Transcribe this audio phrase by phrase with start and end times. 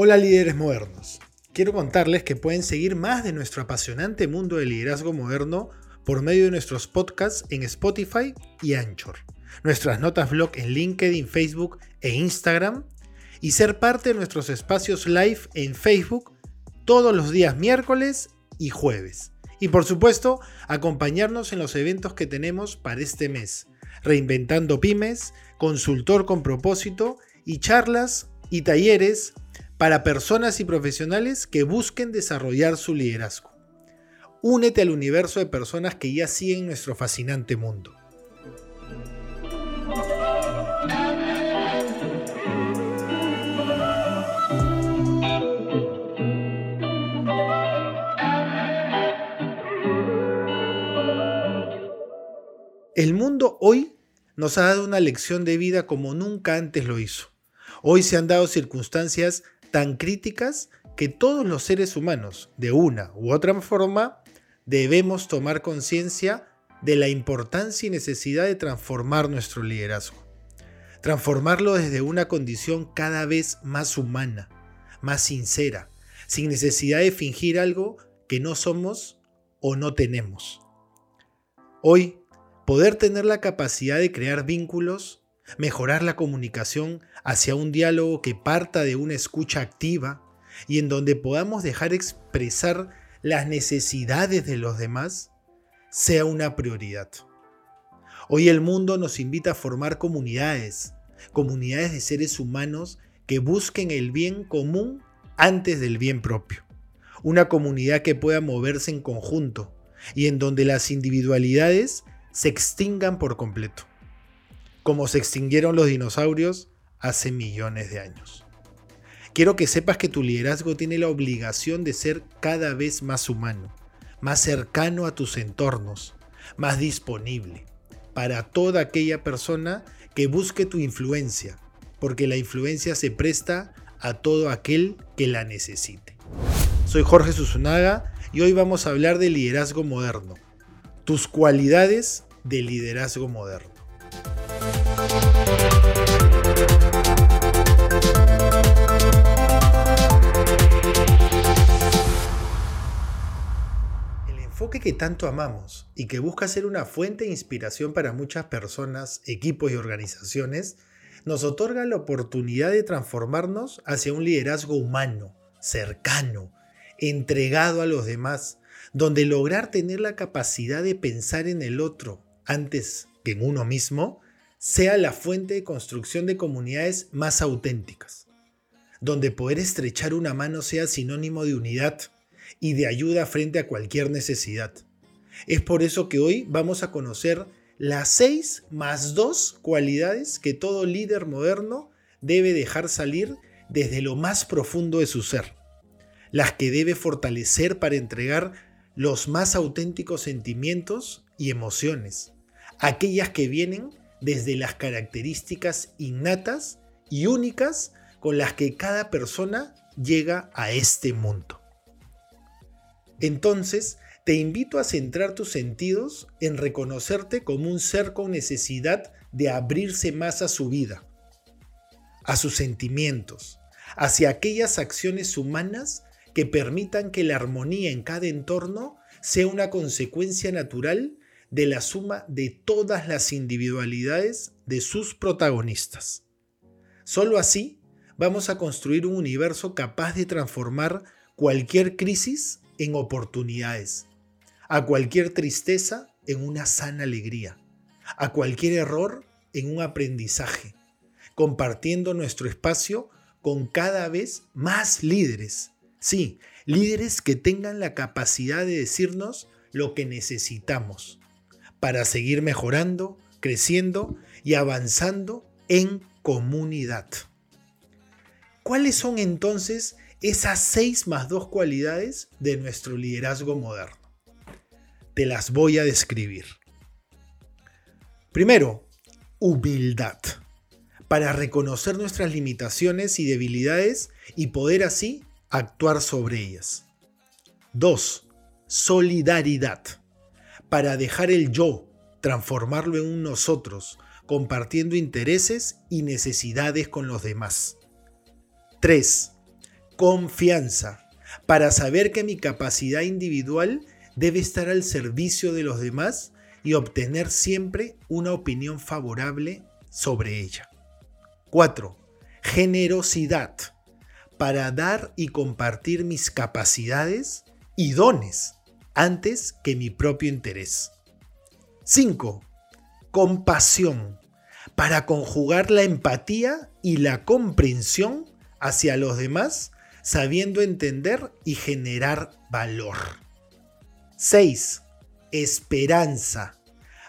[0.00, 1.18] Hola líderes modernos.
[1.52, 5.70] Quiero contarles que pueden seguir más de nuestro apasionante mundo del liderazgo moderno
[6.04, 9.16] por medio de nuestros podcasts en Spotify y Anchor,
[9.64, 12.84] nuestras notas blog en LinkedIn, Facebook e Instagram
[13.40, 16.32] y ser parte de nuestros espacios live en Facebook
[16.84, 19.32] todos los días miércoles y jueves.
[19.58, 20.38] Y por supuesto,
[20.68, 23.66] acompañarnos en los eventos que tenemos para este mes,
[24.04, 29.34] reinventando pymes, consultor con propósito y charlas y talleres
[29.78, 33.52] para personas y profesionales que busquen desarrollar su liderazgo.
[34.42, 37.94] Únete al universo de personas que ya siguen nuestro fascinante mundo.
[52.96, 53.96] El mundo hoy
[54.34, 57.28] nos ha dado una lección de vida como nunca antes lo hizo.
[57.82, 63.32] Hoy se han dado circunstancias tan críticas que todos los seres humanos, de una u
[63.32, 64.22] otra forma,
[64.66, 66.48] debemos tomar conciencia
[66.82, 70.26] de la importancia y necesidad de transformar nuestro liderazgo.
[71.00, 74.48] Transformarlo desde una condición cada vez más humana,
[75.00, 75.90] más sincera,
[76.26, 79.20] sin necesidad de fingir algo que no somos
[79.60, 80.60] o no tenemos.
[81.82, 82.18] Hoy,
[82.66, 85.24] poder tener la capacidad de crear vínculos,
[85.56, 90.22] mejorar la comunicación hacia un diálogo que parta de una escucha activa
[90.66, 92.90] y en donde podamos dejar expresar
[93.22, 95.30] las necesidades de los demás,
[95.90, 97.08] sea una prioridad.
[98.28, 100.92] Hoy el mundo nos invita a formar comunidades,
[101.32, 105.02] comunidades de seres humanos que busquen el bien común
[105.36, 106.64] antes del bien propio.
[107.22, 109.74] Una comunidad que pueda moverse en conjunto
[110.14, 113.87] y en donde las individualidades se extingan por completo
[114.82, 116.68] como se extinguieron los dinosaurios
[116.98, 118.44] hace millones de años.
[119.32, 123.74] Quiero que sepas que tu liderazgo tiene la obligación de ser cada vez más humano,
[124.20, 126.14] más cercano a tus entornos,
[126.56, 127.64] más disponible
[128.14, 129.84] para toda aquella persona
[130.16, 131.56] que busque tu influencia,
[132.00, 136.16] porque la influencia se presta a todo aquel que la necesite.
[136.84, 140.34] Soy Jorge Susunaga y hoy vamos a hablar de liderazgo moderno,
[141.04, 143.77] tus cualidades de liderazgo moderno.
[154.82, 159.72] Que tanto amamos y que busca ser una fuente de inspiración para muchas personas, equipos
[159.72, 160.76] y organizaciones,
[161.24, 166.52] nos otorga la oportunidad de transformarnos hacia un liderazgo humano, cercano,
[166.96, 168.58] entregado a los demás,
[168.92, 174.20] donde lograr tener la capacidad de pensar en el otro antes que en uno mismo
[174.58, 178.28] sea la fuente de construcción de comunidades más auténticas,
[179.00, 182.00] donde poder estrechar una mano sea sinónimo de unidad
[182.60, 184.72] y de ayuda frente a cualquier necesidad.
[185.46, 187.46] Es por eso que hoy vamos a conocer
[187.78, 193.36] las seis más dos cualidades que todo líder moderno debe dejar salir
[193.68, 195.54] desde lo más profundo de su ser,
[196.32, 198.52] las que debe fortalecer para entregar
[198.96, 202.32] los más auténticos sentimientos y emociones,
[202.80, 210.50] aquellas que vienen desde las características innatas y únicas con las que cada persona llega
[210.54, 211.57] a este mundo.
[213.20, 219.50] Entonces, te invito a centrar tus sentidos en reconocerte como un ser con necesidad de
[219.50, 221.04] abrirse más a su vida,
[222.24, 223.58] a sus sentimientos,
[223.96, 230.52] hacia aquellas acciones humanas que permitan que la armonía en cada entorno sea una consecuencia
[230.52, 231.16] natural
[231.50, 236.24] de la suma de todas las individualidades de sus protagonistas.
[237.04, 237.80] Solo así
[238.18, 241.04] vamos a construir un universo capaz de transformar
[241.36, 244.06] cualquier crisis en oportunidades,
[244.68, 247.58] a cualquier tristeza en una sana alegría,
[248.16, 250.74] a cualquier error en un aprendizaje,
[251.34, 253.10] compartiendo nuestro espacio
[253.42, 255.72] con cada vez más líderes.
[256.00, 261.18] Sí, líderes que tengan la capacidad de decirnos lo que necesitamos
[261.80, 267.08] para seguir mejorando, creciendo y avanzando en comunidad.
[268.62, 273.96] ¿Cuáles son entonces esas seis más dos cualidades de nuestro liderazgo moderno?
[275.14, 276.44] Te las voy a describir.
[278.32, 278.88] Primero,
[279.38, 280.18] humildad,
[281.08, 286.84] para reconocer nuestras limitaciones y debilidades y poder así actuar sobre ellas.
[287.72, 288.28] Dos,
[288.66, 289.82] solidaridad
[290.68, 291.88] para dejar el yo,
[292.20, 297.78] transformarlo en un nosotros, compartiendo intereses y necesidades con los demás.
[298.80, 299.32] 3.
[299.98, 301.10] Confianza,
[301.44, 303.84] para saber que mi capacidad individual
[304.14, 310.70] debe estar al servicio de los demás y obtener siempre una opinión favorable sobre ella.
[311.50, 311.96] 4.
[312.44, 313.56] Generosidad,
[314.36, 317.42] para dar y compartir mis capacidades
[317.74, 318.54] y dones
[318.94, 320.92] antes que mi propio interés.
[321.82, 322.40] 5.
[323.10, 324.20] Compasión,
[324.76, 328.26] para conjugar la empatía y la comprensión
[328.60, 329.72] hacia los demás,
[330.02, 332.96] sabiendo entender y generar valor.
[334.16, 334.82] 6.
[335.32, 336.58] Esperanza,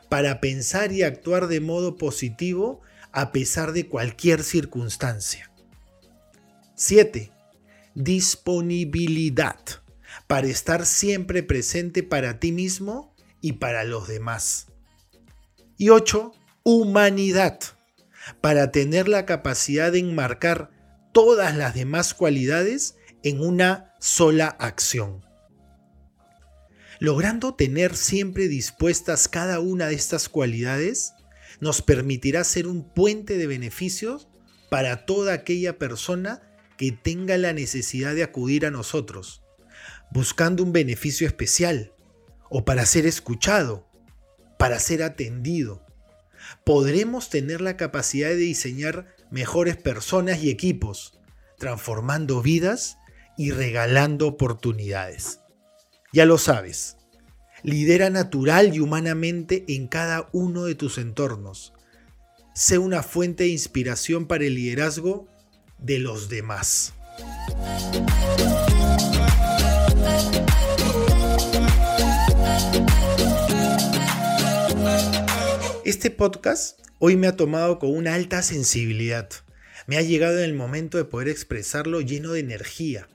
[0.09, 2.81] para pensar y actuar de modo positivo
[3.11, 5.51] a pesar de cualquier circunstancia.
[6.75, 7.31] 7.
[7.95, 9.59] Disponibilidad,
[10.27, 14.67] para estar siempre presente para ti mismo y para los demás.
[15.77, 16.31] Y 8.
[16.63, 17.59] Humanidad,
[18.41, 20.69] para tener la capacidad de enmarcar
[21.11, 25.25] todas las demás cualidades en una sola acción.
[26.99, 31.13] Logrando tener siempre dispuestas cada una de estas cualidades,
[31.59, 34.27] nos permitirá ser un puente de beneficios
[34.69, 36.41] para toda aquella persona
[36.77, 39.43] que tenga la necesidad de acudir a nosotros,
[40.11, 41.93] buscando un beneficio especial,
[42.49, 43.87] o para ser escuchado,
[44.57, 45.85] para ser atendido.
[46.65, 51.19] Podremos tener la capacidad de diseñar mejores personas y equipos,
[51.57, 52.97] transformando vidas
[53.37, 55.41] y regalando oportunidades.
[56.11, 56.97] Ya lo sabes,
[57.63, 61.73] lidera natural y humanamente en cada uno de tus entornos.
[62.53, 65.27] Sé una fuente de inspiración para el liderazgo
[65.77, 66.93] de los demás.
[75.85, 79.29] Este podcast hoy me ha tomado con una alta sensibilidad.
[79.87, 83.07] Me ha llegado en el momento de poder expresarlo lleno de energía,